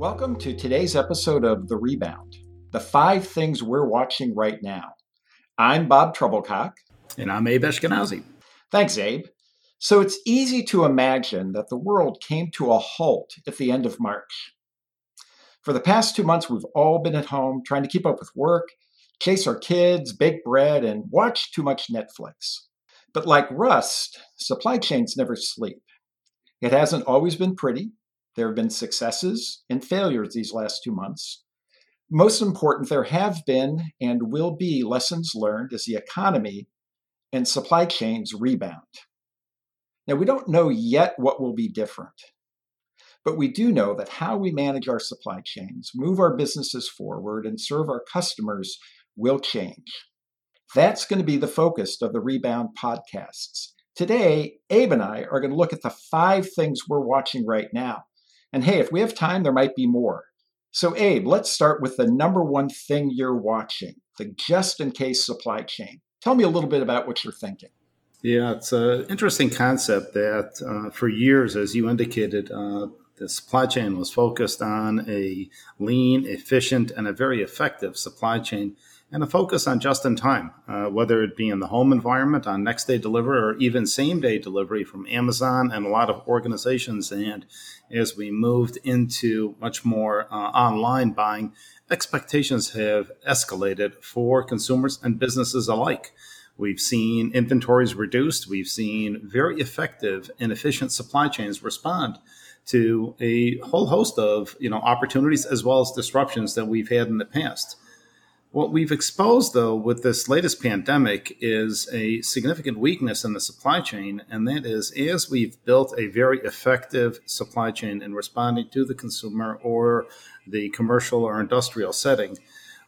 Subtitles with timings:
[0.00, 2.38] Welcome to today's episode of The Rebound,
[2.70, 4.94] the five things we're watching right now.
[5.58, 6.72] I'm Bob Trebilcock.
[7.18, 8.22] And I'm Abe Eshkenazi.
[8.72, 9.26] Thanks, Abe.
[9.78, 13.84] So it's easy to imagine that the world came to a halt at the end
[13.84, 14.54] of March.
[15.60, 18.30] For the past two months, we've all been at home trying to keep up with
[18.34, 18.68] work,
[19.20, 22.60] chase our kids, bake bread, and watch too much Netflix.
[23.12, 25.82] But like rust, supply chains never sleep.
[26.62, 27.92] It hasn't always been pretty,
[28.36, 31.44] there have been successes and failures these last two months.
[32.10, 36.68] Most important, there have been and will be lessons learned as the economy
[37.32, 38.82] and supply chains rebound.
[40.06, 42.20] Now, we don't know yet what will be different,
[43.24, 47.46] but we do know that how we manage our supply chains, move our businesses forward,
[47.46, 48.78] and serve our customers
[49.16, 50.06] will change.
[50.74, 53.68] That's going to be the focus of the Rebound podcasts.
[53.94, 57.68] Today, Abe and I are going to look at the five things we're watching right
[57.72, 58.04] now
[58.52, 60.24] and hey, if we have time, there might be more.
[60.72, 65.24] So, Abe, let's start with the number one thing you're watching the just in case
[65.24, 66.00] supply chain.
[66.20, 67.70] Tell me a little bit about what you're thinking.
[68.22, 73.66] Yeah, it's an interesting concept that uh, for years, as you indicated, uh, the supply
[73.66, 75.48] chain was focused on a
[75.78, 78.76] lean, efficient, and a very effective supply chain
[79.12, 82.46] and a focus on just in time, uh, whether it be in the home environment
[82.46, 86.26] on next day delivery or even same day delivery from Amazon and a lot of
[86.28, 87.10] organizations.
[87.10, 87.44] And
[87.90, 91.52] as we moved into much more uh, online buying,
[91.90, 96.12] expectations have escalated for consumers and businesses alike.
[96.56, 98.48] We've seen inventories reduced.
[98.48, 102.18] We've seen very effective and efficient supply chains respond
[102.66, 107.08] to a whole host of you know opportunities as well as disruptions that we've had
[107.08, 107.76] in the past.
[108.52, 113.80] What we've exposed, though, with this latest pandemic is a significant weakness in the supply
[113.80, 114.22] chain.
[114.28, 118.94] And that is, as we've built a very effective supply chain in responding to the
[118.94, 120.06] consumer or
[120.48, 122.38] the commercial or industrial setting,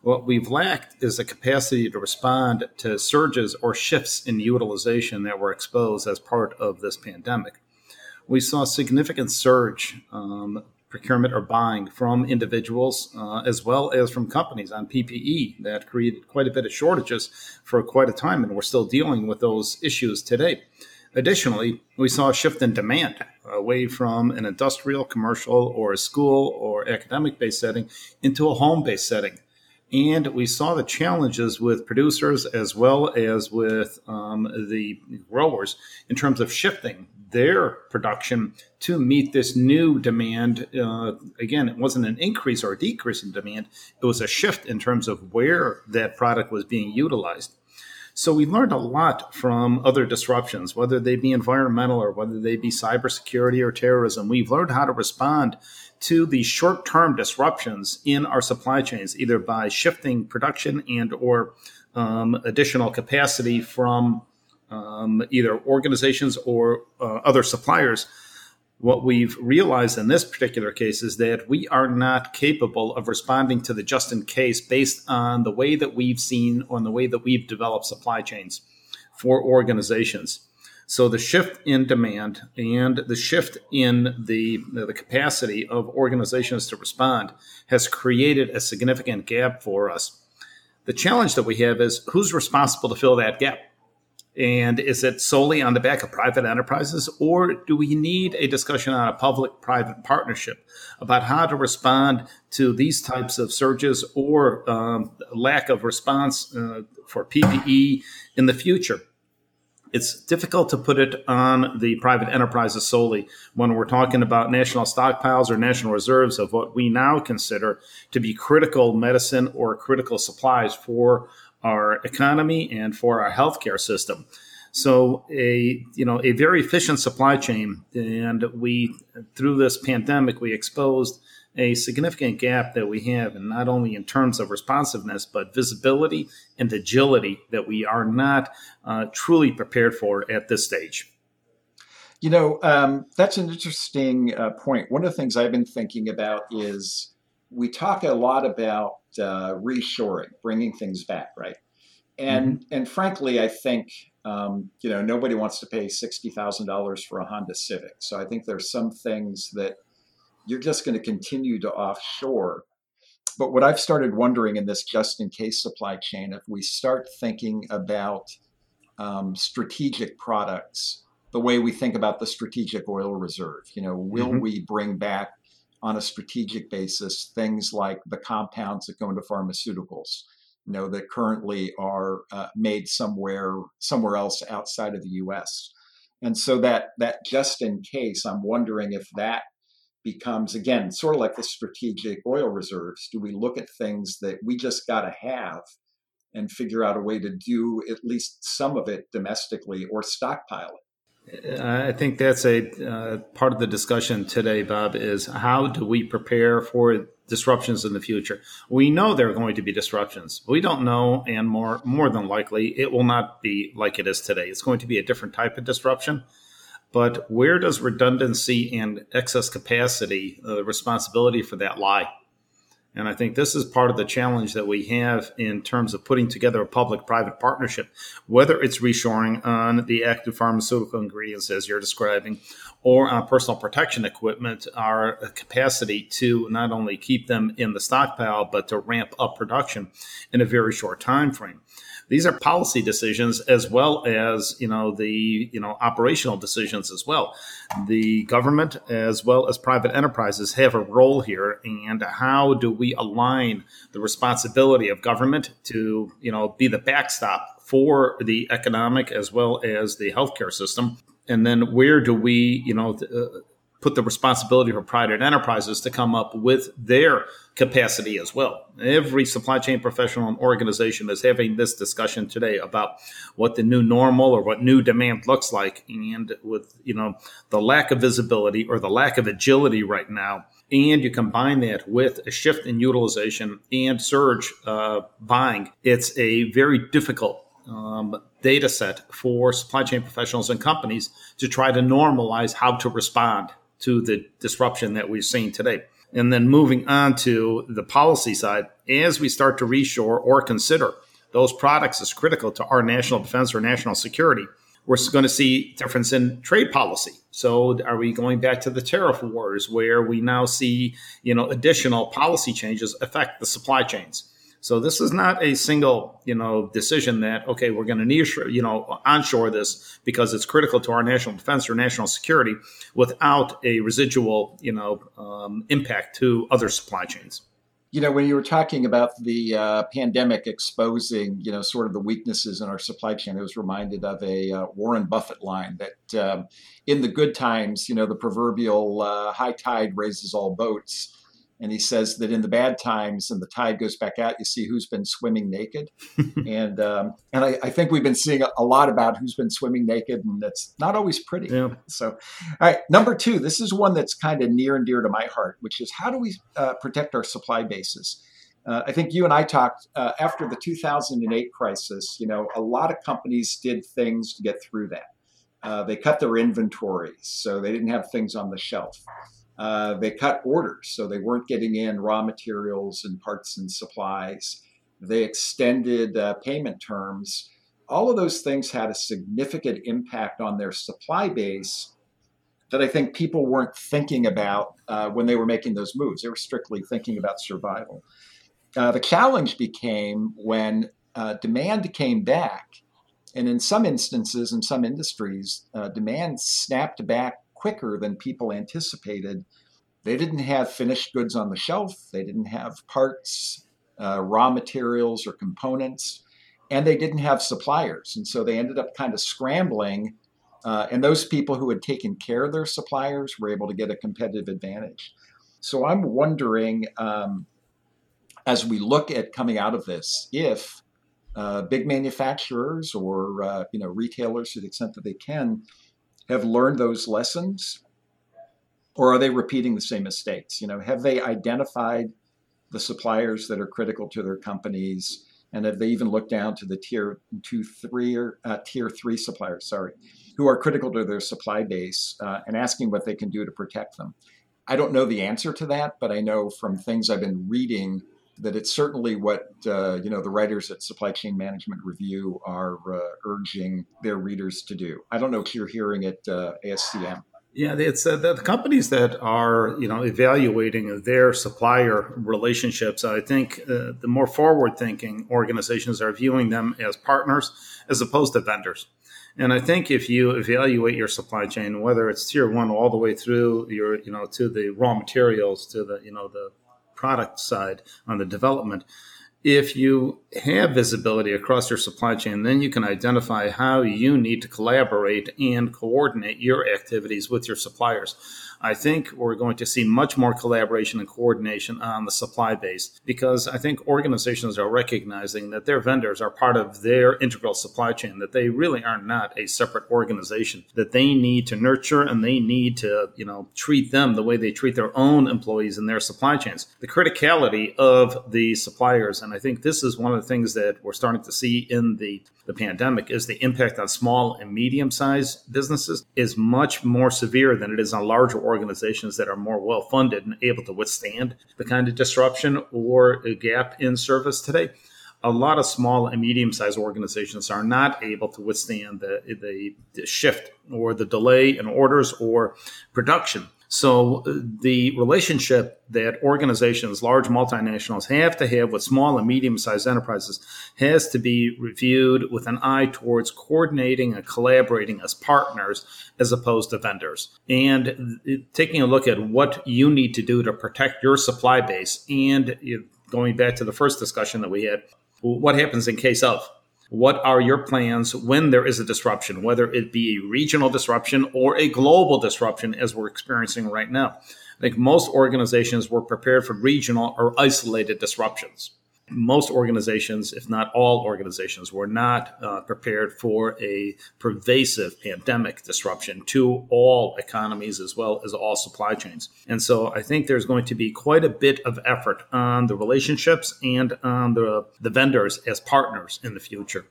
[0.00, 5.38] what we've lacked is the capacity to respond to surges or shifts in utilization that
[5.38, 7.60] were exposed as part of this pandemic.
[8.26, 14.10] We saw a significant surge um, procurement or buying from individuals uh, as well as
[14.10, 17.30] from companies on PPE that created quite a bit of shortages
[17.64, 20.62] for quite a time, and we're still dealing with those issues today.
[21.14, 23.16] Additionally, we saw a shift in demand
[23.50, 27.88] away from an industrial, commercial, or a school or academic based setting
[28.22, 29.38] into a home based setting.
[29.92, 35.76] And we saw the challenges with producers as well as with um, the growers
[36.08, 40.66] in terms of shifting their production to meet this new demand.
[40.78, 43.66] Uh, again, it wasn't an increase or a decrease in demand,
[44.00, 47.52] it was a shift in terms of where that product was being utilized.
[48.14, 52.56] So we learned a lot from other disruptions, whether they be environmental or whether they
[52.56, 54.28] be cybersecurity or terrorism.
[54.28, 55.56] We've learned how to respond
[56.00, 61.54] to these short-term disruptions in our supply chains, either by shifting production and or
[61.94, 64.22] um, additional capacity from
[64.72, 68.06] um, either organizations or uh, other suppliers,
[68.78, 73.60] what we've realized in this particular case is that we are not capable of responding
[73.60, 77.06] to the just in case based on the way that we've seen on the way
[77.06, 78.62] that we've developed supply chains
[79.16, 80.48] for organizations.
[80.86, 86.76] So the shift in demand and the shift in the, the capacity of organizations to
[86.76, 87.32] respond
[87.68, 90.20] has created a significant gap for us.
[90.84, 93.58] The challenge that we have is who's responsible to fill that gap?
[94.36, 98.46] And is it solely on the back of private enterprises, or do we need a
[98.46, 100.66] discussion on a public private partnership
[101.00, 106.82] about how to respond to these types of surges or um, lack of response uh,
[107.06, 108.02] for PPE
[108.36, 109.00] in the future?
[109.92, 114.84] It's difficult to put it on the private enterprises solely when we're talking about national
[114.84, 117.78] stockpiles or national reserves of what we now consider
[118.12, 121.28] to be critical medicine or critical supplies for
[121.62, 124.26] our economy and for our healthcare system.
[124.72, 128.94] So a you know a very efficient supply chain, and we
[129.34, 131.20] through this pandemic we exposed
[131.56, 136.28] a significant gap that we have, and not only in terms of responsiveness, but visibility
[136.58, 138.50] and agility that we are not
[138.84, 141.12] uh, truly prepared for at this stage.
[142.22, 144.90] You know, um, that's an interesting uh, point.
[144.90, 147.10] One of the things I've been thinking about is
[147.50, 151.56] we talk a lot about uh, reshoring, bringing things back, right?
[152.18, 152.74] And mm-hmm.
[152.74, 153.88] and frankly, I think
[154.24, 157.96] um, you know nobody wants to pay sixty thousand dollars for a Honda Civic.
[157.98, 159.76] So I think there's some things that
[160.46, 162.64] you're just going to continue to offshore.
[163.38, 167.08] But what I've started wondering in this just in case supply chain, if we start
[167.18, 168.26] thinking about
[168.98, 174.28] um, strategic products the way we think about the strategic oil reserve, you know, will
[174.28, 174.40] mm-hmm.
[174.40, 175.30] we bring back
[175.82, 180.22] on a strategic basis things like the compounds that go into pharmaceuticals?
[180.66, 185.70] you know that currently are uh, made somewhere somewhere else outside of the U.S.
[186.20, 189.42] And so that that just in case, I'm wondering if that
[190.04, 193.08] becomes again sort of like the strategic oil reserves.
[193.10, 195.62] Do we look at things that we just got to have
[196.34, 200.68] and figure out a way to do at least some of it domestically or stockpile
[200.68, 200.91] it?
[201.60, 206.02] I think that's a uh, part of the discussion today, Bob, is how do we
[206.02, 208.40] prepare for disruptions in the future?
[208.68, 210.42] We know there are going to be disruptions.
[210.46, 214.20] We don't know, and more more than likely, it will not be like it is
[214.20, 214.48] today.
[214.48, 216.24] It's going to be a different type of disruption.
[216.92, 222.08] But where does redundancy and excess capacity, uh, the responsibility for that lie?
[222.94, 226.04] And I think this is part of the challenge that we have in terms of
[226.04, 227.88] putting together a public private partnership,
[228.26, 232.40] whether it's reshoring on the active pharmaceutical ingredients, as you're describing,
[232.82, 238.44] or on personal protection equipment, our capacity to not only keep them in the stockpile,
[238.44, 239.90] but to ramp up production
[240.30, 241.62] in a very short time frame
[242.08, 247.06] these are policy decisions as well as you know the you know operational decisions as
[247.06, 247.34] well.
[247.86, 252.94] The government as well as private enterprises have a role here and how do we
[252.94, 259.32] align the responsibility of government to you know be the backstop for the economic as
[259.32, 260.98] well as the healthcare system?
[261.28, 263.40] And then where do we you know uh,
[263.82, 267.26] put the responsibility for private enterprises to come up with their
[267.56, 268.66] capacity as well.
[268.80, 272.96] Every supply chain professional and organization is having this discussion today about
[273.34, 275.84] what the new normal or what new demand looks like.
[275.88, 277.14] And with, you know,
[277.50, 281.86] the lack of visibility or the lack of agility right now, and you combine that
[281.88, 288.68] with a shift in utilization and surge uh, buying, it's a very difficult um, data
[288.68, 293.50] set for supply chain professionals and companies to try to normalize how to respond
[293.82, 295.82] to the disruption that we've seen today.
[296.12, 300.94] And then moving on to the policy side, as we start to reshore or consider
[301.32, 304.46] those products as critical to our national defense or national security,
[304.84, 307.12] we're going to see difference in trade policy.
[307.30, 311.48] So, are we going back to the tariff wars, where we now see you know
[311.48, 314.31] additional policy changes affect the supply chains?
[314.62, 318.04] So this is not a single, you know, decision that okay, we're going to
[318.48, 322.54] you know, onshore this because it's critical to our national defense or national security,
[322.94, 327.42] without a residual, you know, um, impact to other supply chains.
[327.90, 331.92] You know, when you were talking about the uh, pandemic exposing, you know, sort of
[331.92, 335.76] the weaknesses in our supply chain, I was reminded of a uh, Warren Buffett line
[335.78, 336.46] that um,
[336.86, 341.16] in the good times, you know, the proverbial uh, high tide raises all boats
[341.62, 344.44] and he says that in the bad times and the tide goes back out you
[344.44, 345.88] see who's been swimming naked
[346.46, 349.86] and um, and I, I, think we've been seeing a, lot about who's been swimming
[349.86, 351.68] naked and it's not always pretty yeah.
[351.88, 352.16] so all
[352.60, 355.56] right number two this is one that's kind of near and dear to my heart
[355.60, 358.22] which is how do we uh, protect our supply bases
[358.64, 362.16] uh, I think you and I talked uh, after the 2008 crisis.
[362.20, 365.06] You know, a lot of companies did things to get through that.
[365.64, 368.96] Uh, they cut their inventories, so they didn't have things on the shelf.
[369.62, 374.60] Uh, they cut orders, so they weren't getting in raw materials and parts and supplies.
[375.00, 377.48] They extended uh, payment terms.
[377.88, 381.92] All of those things had a significant impact on their supply base
[382.72, 386.22] that I think people weren't thinking about uh, when they were making those moves.
[386.22, 388.02] They were strictly thinking about survival.
[388.76, 392.66] Uh, the challenge became when uh, demand came back,
[393.36, 399.44] and in some instances, in some industries, demand snapped back quicker than people anticipated.
[400.02, 403.68] They didn't have finished goods on the shelf, they didn't have parts,
[404.00, 406.24] uh, raw materials, or components,
[406.72, 408.14] and they didn't have suppliers.
[408.16, 410.14] And so they ended up kind of scrambling.
[410.64, 413.90] Uh, and those people who had taken care of their suppliers were able to get
[413.92, 415.14] a competitive advantage.
[415.60, 417.46] So I'm wondering, um,
[418.44, 420.82] as we look at coming out of this, if
[421.36, 425.62] uh, big manufacturers or uh, you know retailers, to the extent that they can,
[426.28, 427.80] have learned those lessons?
[428.94, 430.60] Or are they repeating the same mistakes?
[430.60, 432.12] You know have they identified
[432.70, 435.26] the suppliers that are critical to their companies?
[435.54, 439.16] And have they even looked down to the tier two three or uh, tier three
[439.16, 439.92] suppliers sorry
[440.36, 443.50] who are critical to their supply base uh, and asking what they can do to
[443.50, 444.14] protect them?
[444.66, 448.02] I don't know the answer to that, but I know from things I've been reading
[448.38, 452.78] that it's certainly what uh, you know the writers at Supply Chain Management Review are
[452.92, 455.00] uh, urging their readers to do.
[455.10, 457.24] I don't know if you're hearing it uh, ASCM.
[457.54, 463.04] Yeah, it's uh, the companies that are you know evaluating their supplier relationships.
[463.04, 467.52] I think uh, the more forward-thinking organizations are viewing them as partners
[467.90, 468.86] as opposed to vendors.
[469.36, 472.98] And I think if you evaluate your supply chain, whether it's tier one all the
[472.98, 476.52] way through your you know to the raw materials to the you know the
[477.02, 478.84] product side on the development,
[479.44, 484.40] if you have visibility across your supply chain, then you can identify how you need
[484.42, 488.16] to collaborate and coordinate your activities with your suppliers.
[488.64, 493.00] I think we're going to see much more collaboration and coordination on the supply base
[493.04, 497.92] because I think organizations are recognizing that their vendors are part of their integral supply
[497.92, 502.22] chain, that they really are not a separate organization, that they need to nurture and
[502.22, 505.86] they need to, you know, treat them the way they treat their own employees in
[505.86, 506.68] their supply chains.
[506.78, 510.76] The criticality of the suppliers, and I think this is one of the things that
[510.82, 514.90] we're starting to see in the the pandemic is the impact on small and medium
[514.90, 519.60] sized businesses is much more severe than it is on larger organizations that are more
[519.60, 524.40] well funded and able to withstand the kind of disruption or a gap in service
[524.40, 524.70] today.
[525.24, 529.74] A lot of small and medium sized organizations are not able to withstand the, the,
[529.94, 532.56] the shift or the delay in orders or
[532.92, 539.26] production so uh, the relationship that organizations, large multinationals, have to have with small and
[539.26, 545.86] medium-sized enterprises has to be reviewed with an eye towards coordinating and collaborating as partners
[546.18, 547.38] as opposed to vendors.
[547.48, 551.62] And uh, taking a look at what you need to do to protect your supply
[551.62, 552.58] base and
[553.08, 554.82] going back to the first discussion that we had,
[555.22, 556.46] what happens in case of
[556.92, 561.26] what are your plans when there is a disruption, whether it be a regional disruption
[561.32, 564.08] or a global disruption, as we're experiencing right now?
[564.10, 568.72] I think most organizations were prepared for regional or isolated disruptions
[569.10, 576.22] most organizations, if not all organizations, were not uh, prepared for a pervasive pandemic disruption
[576.26, 579.28] to all economies as well as all supply chains.
[579.46, 582.76] And so I think there's going to be quite a bit of effort on the
[582.76, 586.86] relationships and on the, the vendors as partners in the future.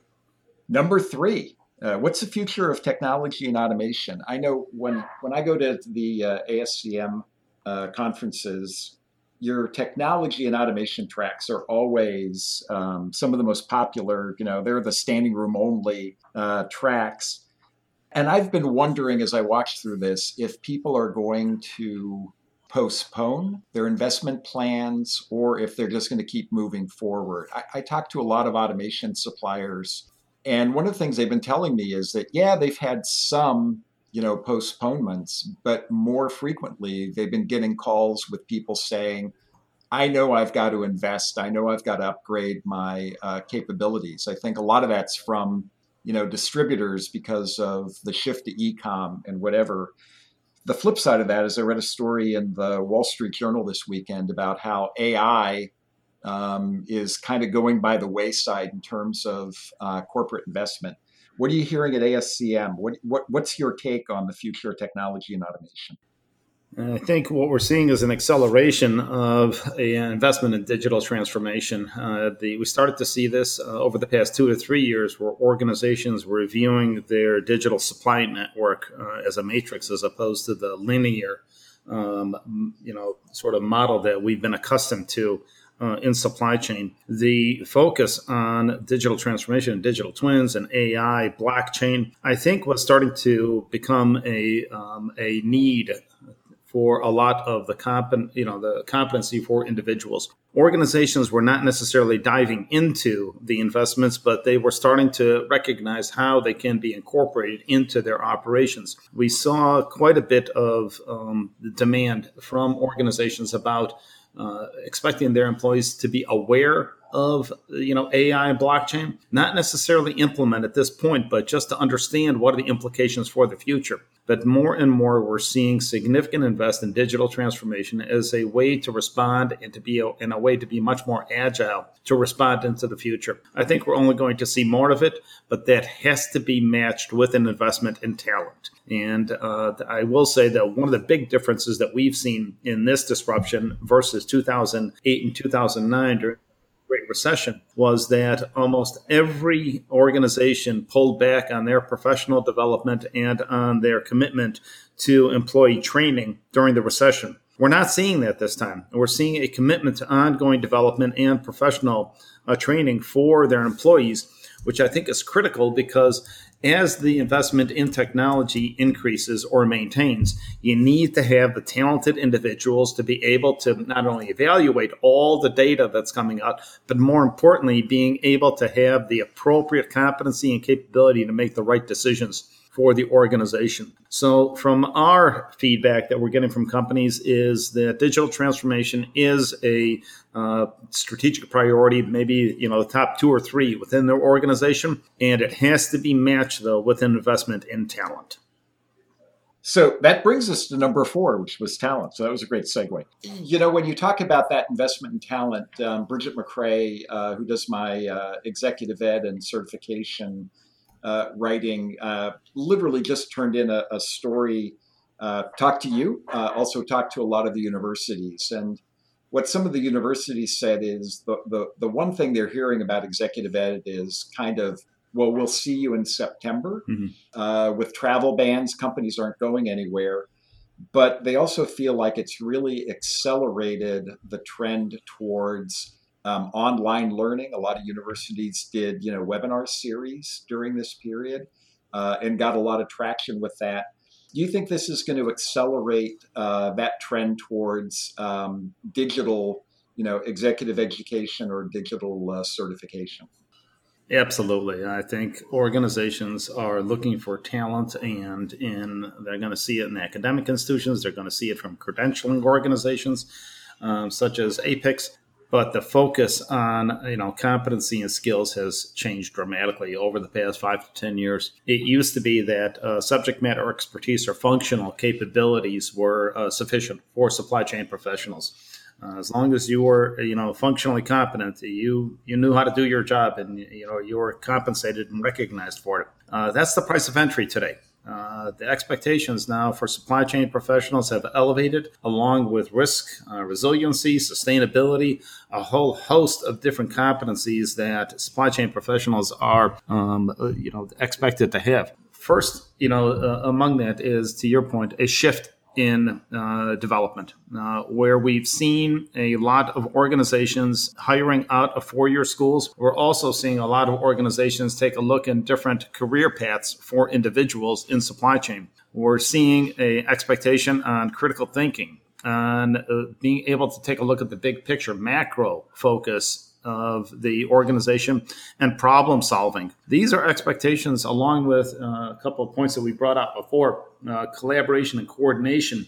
[0.68, 4.22] Number three, uh, what's the future of technology and automation?
[4.28, 7.24] I know when, when I go to the uh, ASCM
[7.66, 8.98] uh, conferences,
[9.42, 14.36] your technology and automation tracks are always um, some of the most popular.
[14.38, 17.40] You know, they're the standing room only uh, tracks.
[18.12, 22.32] And I've been wondering as I watch through this if people are going to
[22.68, 27.48] postpone their investment plans or if they're just going to keep moving forward.
[27.52, 30.08] I, I talked to a lot of automation suppliers,
[30.44, 33.82] and one of the things they've been telling me is that, yeah, they've had some
[34.12, 39.32] you know postponements but more frequently they've been getting calls with people saying
[39.90, 41.38] i know i've got to invest.
[41.38, 44.28] I know i've got to upgrade my uh, capabilities.
[44.28, 45.70] I think a lot of that's from
[46.04, 49.92] you know distributors because of the shift to e-com and whatever.
[50.64, 53.64] The flip side of that is i read a story in the wall street journal
[53.64, 55.70] this weekend about how ai
[56.24, 60.96] um, is kind of going by the wayside in terms of uh, corporate investment
[61.42, 62.76] what are you hearing at ASCM?
[62.76, 65.98] What, what, what's your take on the future of technology and automation?
[66.78, 71.88] I think what we're seeing is an acceleration of an investment in digital transformation.
[71.96, 75.18] Uh, the, we started to see this uh, over the past two to three years,
[75.18, 80.54] where organizations were viewing their digital supply network uh, as a matrix, as opposed to
[80.54, 81.40] the linear,
[81.90, 85.42] um, you know, sort of model that we've been accustomed to
[85.82, 86.94] uh, in supply chain.
[87.08, 93.66] The focus on digital transformation, digital twins, and AI, blockchain, I think was starting to
[93.70, 95.90] become a um, a need
[96.66, 100.28] for a lot of the comp- you know the competency for individuals.
[100.54, 106.40] Organizations were not necessarily diving into the investments, but they were starting to recognize how
[106.40, 108.96] they can be incorporated into their operations.
[109.14, 113.94] We saw quite a bit of um, demand from organizations about
[114.36, 120.12] uh, expecting their employees to be aware of you know AI and blockchain, not necessarily
[120.12, 124.00] implement at this point, but just to understand what are the implications for the future.
[124.26, 128.92] But more and more, we're seeing significant invest in digital transformation as a way to
[128.92, 132.64] respond and to be a, in a way to be much more agile to respond
[132.64, 133.40] into the future.
[133.54, 136.60] I think we're only going to see more of it, but that has to be
[136.60, 138.70] matched with an investment in talent.
[138.88, 142.84] And uh, I will say that one of the big differences that we've seen in
[142.84, 146.36] this disruption versus 2008 and 2009 during
[146.92, 153.80] Great Recession was that almost every organization pulled back on their professional development and on
[153.80, 154.60] their commitment
[154.98, 157.38] to employee training during the recession.
[157.58, 158.84] We're not seeing that this time.
[158.92, 162.14] We're seeing a commitment to ongoing development and professional
[162.46, 164.28] uh, training for their employees,
[164.64, 166.28] which I think is critical because
[166.64, 172.94] as the investment in technology increases or maintains, you need to have the talented individuals
[172.94, 177.24] to be able to not only evaluate all the data that's coming out, but more
[177.24, 182.48] importantly, being able to have the appropriate competency and capability to make the right decisions
[182.72, 183.92] for the organization.
[184.08, 190.02] So, from our feedback that we're getting from companies, is that digital transformation is a
[190.34, 195.42] uh, strategic priority, maybe you know the top two or three within their organization, and
[195.42, 198.38] it has to be matched though with an investment in talent.
[199.64, 202.14] So that brings us to number four, which was talent.
[202.14, 203.04] So that was a great segue.
[203.22, 207.44] You know, when you talk about that investment in talent, um, Bridget McCrea, uh, who
[207.44, 210.50] does my uh, executive ed and certification
[211.02, 214.74] uh, writing, uh, literally just turned in a, a story.
[215.20, 218.80] Uh, talked to you, uh, also talked to a lot of the universities, and
[219.30, 223.04] what some of the universities said is the, the the one thing they're hearing about
[223.04, 224.80] executive ed is kind of
[225.14, 226.84] well, we'll see you in September.
[226.88, 227.40] Mm-hmm.
[227.40, 230.26] Uh, with travel bans, companies aren't going anywhere.
[230.92, 237.52] But they also feel like it's really accelerated the trend towards um, online learning.
[237.54, 241.46] A lot of universities did, you know, webinar series during this period
[241.92, 243.86] uh, and got a lot of traction with that.
[244.34, 250.04] Do you think this is going to accelerate uh, that trend towards um, digital, you
[250.04, 253.28] know, executive education or digital uh, certification?
[254.10, 254.84] Absolutely.
[254.84, 259.96] I think organizations are looking for talent and in they're going to see it in
[259.96, 263.26] academic institutions, they're going to see it from credentialing organizations
[263.80, 265.10] um, such as APICS
[265.52, 270.58] but the focus on you know competency and skills has changed dramatically over the past
[270.58, 271.52] five to ten years.
[271.66, 277.02] It used to be that uh, subject matter expertise or functional capabilities were uh, sufficient
[277.14, 278.54] for supply chain professionals.
[279.02, 282.72] Uh, as long as you were you know functionally competent, you you knew how to
[282.74, 286.08] do your job, and you know you were compensated and recognized for it.
[286.30, 287.76] Uh, that's the price of entry today.
[288.06, 294.16] Uh, the expectations now for supply chain professionals have elevated, along with risk, uh, resiliency,
[294.16, 300.70] sustainability, a whole host of different competencies that supply chain professionals are, um, uh, you
[300.72, 301.92] know, expected to have.
[302.10, 307.34] First, you know, uh, among that is, to your point, a shift in uh, development,
[307.56, 312.74] uh, where we've seen a lot of organizations hiring out of four year schools.
[312.76, 317.10] We're also seeing a lot of organizations take a look in different career paths for
[317.10, 318.68] individuals in supply chain.
[318.92, 324.20] We're seeing a expectation on critical thinking, on uh, being able to take a look
[324.20, 328.26] at the big picture, macro focus of the organization
[328.60, 329.72] and problem solving.
[329.88, 333.84] These are expectations, along with uh, a couple of points that we brought up before
[334.08, 335.86] uh, collaboration and coordination.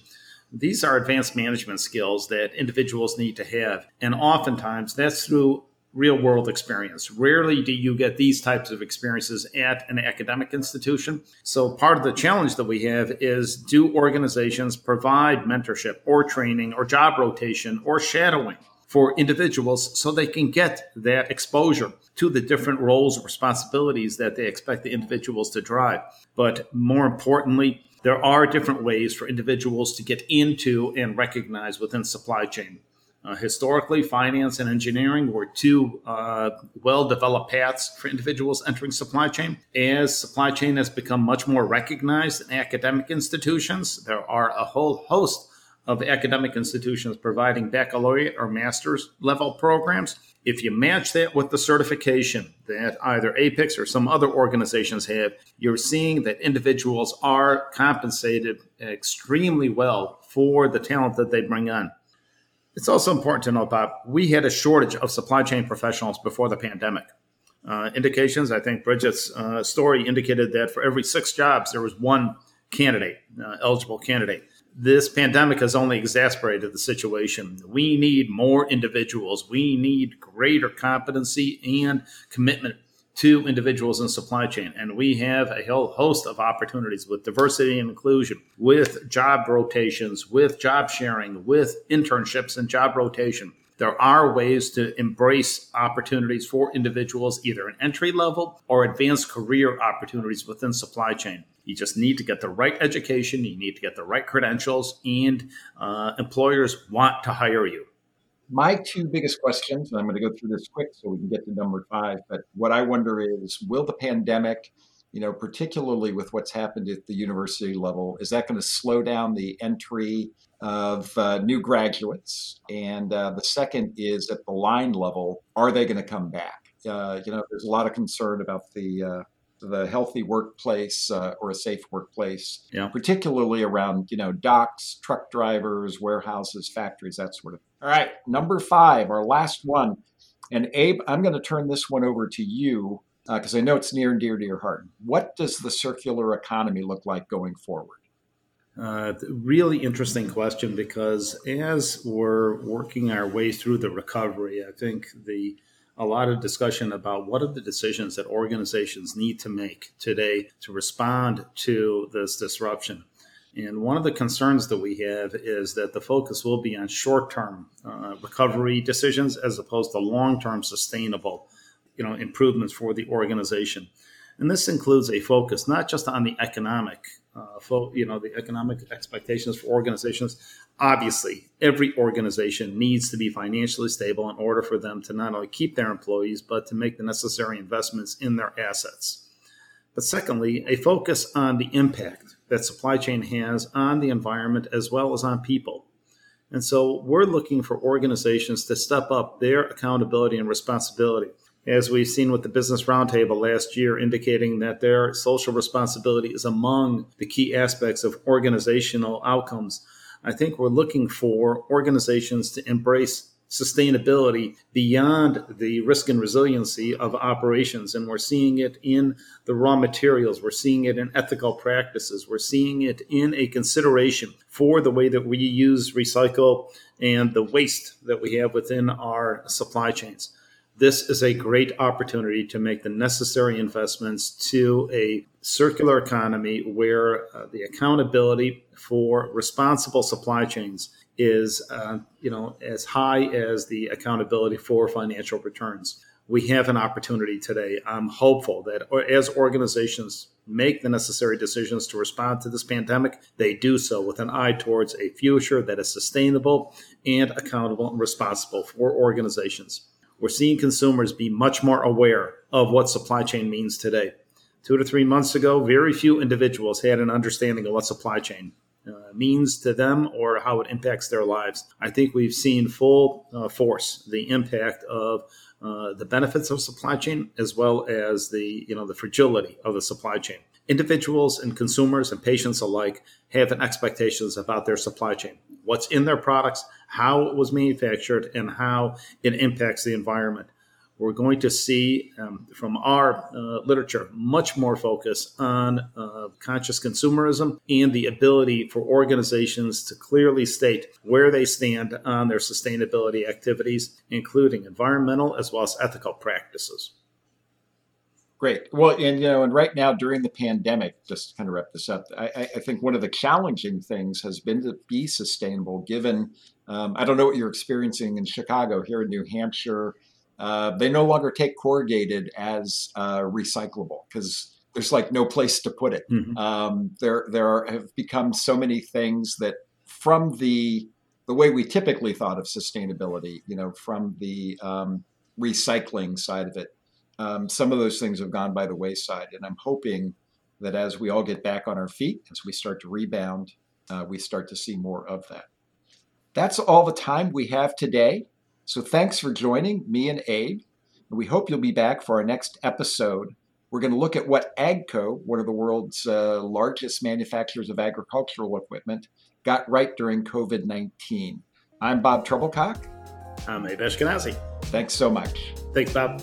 [0.52, 3.86] These are advanced management skills that individuals need to have.
[4.00, 7.10] And oftentimes that's through real world experience.
[7.10, 11.22] Rarely do you get these types of experiences at an academic institution.
[11.44, 16.72] So, part of the challenge that we have is do organizations provide mentorship or training
[16.74, 18.56] or job rotation or shadowing
[18.94, 24.36] for individuals so they can get that exposure to the different roles and responsibilities that
[24.36, 25.98] they expect the individuals to drive.
[26.36, 32.04] But more importantly, there are different ways for individuals to get into and recognize within
[32.04, 32.78] supply chain.
[33.24, 36.50] Uh, historically, finance and engineering were two uh,
[36.84, 39.58] well developed paths for individuals entering supply chain.
[39.74, 44.98] As supply chain has become much more recognized in academic institutions, there are a whole
[45.08, 45.48] host
[45.86, 50.16] of academic institutions providing baccalaureate or master's level programs.
[50.44, 55.32] If you match that with the certification that either APICS or some other organizations have,
[55.58, 61.90] you're seeing that individuals are compensated extremely well for the talent that they bring on.
[62.76, 66.48] It's also important to note, Bob, we had a shortage of supply chain professionals before
[66.48, 67.04] the pandemic.
[67.66, 71.98] Uh, indications, I think Bridget's uh, story indicated that for every six jobs, there was
[71.98, 72.36] one
[72.70, 74.44] candidate, uh, eligible candidate
[74.76, 77.60] this pandemic has only exacerbated the situation.
[77.66, 79.48] We need more individuals.
[79.48, 82.76] We need greater competency and commitment
[83.16, 84.74] to individuals in supply chain.
[84.76, 90.28] And we have a whole host of opportunities with diversity and inclusion, with job rotations,
[90.28, 93.52] with job sharing, with internships and job rotation.
[93.78, 99.80] There are ways to embrace opportunities for individuals, either in entry level or advanced career
[99.80, 101.44] opportunities within supply chain.
[101.64, 105.00] You just need to get the right education, you need to get the right credentials,
[105.04, 105.48] and
[105.80, 107.86] uh, employers want to hire you.
[108.50, 111.28] My two biggest questions, and I'm going to go through this quick so we can
[111.28, 114.72] get to number five, but what I wonder is will the pandemic,
[115.12, 119.02] you know, particularly with what's happened at the university level, is that going to slow
[119.02, 124.92] down the entry of uh, new graduates, and uh, the second is at the line
[124.92, 126.64] level: Are they going to come back?
[126.86, 129.22] Uh, you know, there's a lot of concern about the uh,
[129.60, 132.88] the healthy workplace uh, or a safe workplace, yeah.
[132.88, 137.60] particularly around you know docks, truck drivers, warehouses, factories, that sort of.
[137.82, 139.96] All right, number five, our last one,
[140.50, 143.76] and Abe, I'm going to turn this one over to you because uh, I know
[143.76, 144.86] it's near and dear to your heart.
[145.04, 147.98] What does the circular economy look like going forward?
[148.80, 155.06] Uh, really interesting question because as we're working our way through the recovery, I think
[155.24, 155.56] the
[155.96, 160.48] a lot of discussion about what are the decisions that organizations need to make today
[160.60, 163.04] to respond to this disruption.
[163.56, 166.88] And one of the concerns that we have is that the focus will be on
[166.88, 171.48] short term uh, recovery decisions as opposed to long term sustainable
[171.96, 173.88] you know, improvements for the organization.
[174.38, 178.34] And this includes a focus not just on the economic, uh, fo- you know, the
[178.36, 180.36] economic expectations for organizations.
[180.80, 185.46] Obviously, every organization needs to be financially stable in order for them to not only
[185.46, 189.28] keep their employees, but to make the necessary investments in their assets.
[189.94, 194.90] But secondly, a focus on the impact that supply chain has on the environment as
[194.90, 195.86] well as on people.
[196.50, 201.30] And so we're looking for organizations to step up their accountability and responsibility
[201.66, 206.44] as we've seen with the Business Roundtable last year, indicating that their social responsibility is
[206.44, 209.86] among the key aspects of organizational outcomes.
[210.22, 217.14] I think we're looking for organizations to embrace sustainability beyond the risk and resiliency of
[217.14, 217.94] operations.
[217.94, 222.38] And we're seeing it in the raw materials, we're seeing it in ethical practices, we're
[222.38, 228.04] seeing it in a consideration for the way that we use, recycle, and the waste
[228.06, 230.30] that we have within our supply chains
[230.76, 237.34] this is a great opportunity to make the necessary investments to a circular economy where
[237.36, 243.86] uh, the accountability for responsible supply chains is uh, you know as high as the
[243.86, 246.04] accountability for financial returns.
[246.26, 247.80] We have an opportunity today.
[247.86, 253.54] I'm hopeful that as organizations make the necessary decisions to respond to this pandemic they
[253.54, 256.74] do so with an eye towards a future that is sustainable
[257.06, 259.88] and accountable and responsible for organizations
[260.20, 264.12] we're seeing consumers be much more aware of what supply chain means today.
[264.62, 268.52] Two to three months ago, very few individuals had an understanding of what supply chain
[268.86, 271.64] uh, means to them or how it impacts their lives.
[271.80, 275.24] I think we've seen full uh, force the impact of
[275.62, 279.74] uh, the benefits of supply chain as well as the you know the fragility of
[279.74, 280.38] the supply chain.
[280.66, 286.16] Individuals and consumers and patients alike have expectations about their supply chain, what's in their
[286.16, 290.48] products, how it was manufactured, and how it impacts the environment.
[290.96, 296.78] We're going to see um, from our uh, literature much more focus on uh, conscious
[296.80, 303.28] consumerism and the ability for organizations to clearly state where they stand on their sustainability
[303.28, 306.92] activities, including environmental as well as ethical practices.
[308.44, 308.68] Great.
[308.74, 311.72] Well, and you know, and right now during the pandemic, just to kind of wrap
[311.72, 315.82] this up, I, I think one of the challenging things has been to be sustainable.
[315.88, 316.32] Given,
[316.68, 319.94] um, I don't know what you're experiencing in Chicago, here in New Hampshire,
[320.38, 325.70] uh, they no longer take corrugated as uh, recyclable because there's like no place to
[325.70, 326.04] put it.
[326.12, 326.36] Mm-hmm.
[326.36, 329.54] Um, there, there are, have become so many things that
[329.86, 330.86] from the
[331.26, 335.02] the way we typically thought of sustainability, you know, from the um,
[335.40, 336.68] recycling side of it
[337.18, 339.28] um, some of those things have gone by the wayside.
[339.32, 340.14] And I'm hoping
[340.60, 343.52] that as we all get back on our feet, as we start to rebound,
[343.90, 345.44] uh, we start to see more of that.
[346.34, 348.26] That's all the time we have today.
[348.64, 350.60] So thanks for joining me and Abe.
[351.10, 353.28] And we hope you'll be back for our next episode.
[353.70, 357.78] We're going to look at what AGCO, one of the world's uh, largest manufacturers of
[357.78, 359.08] agricultural equipment,
[359.44, 361.42] got right during COVID 19.
[361.80, 362.86] I'm Bob Trebilcock.
[363.46, 364.36] I'm Abe Eshkenazi.
[364.66, 365.54] Thanks so much.
[365.74, 366.22] Thanks, Bob.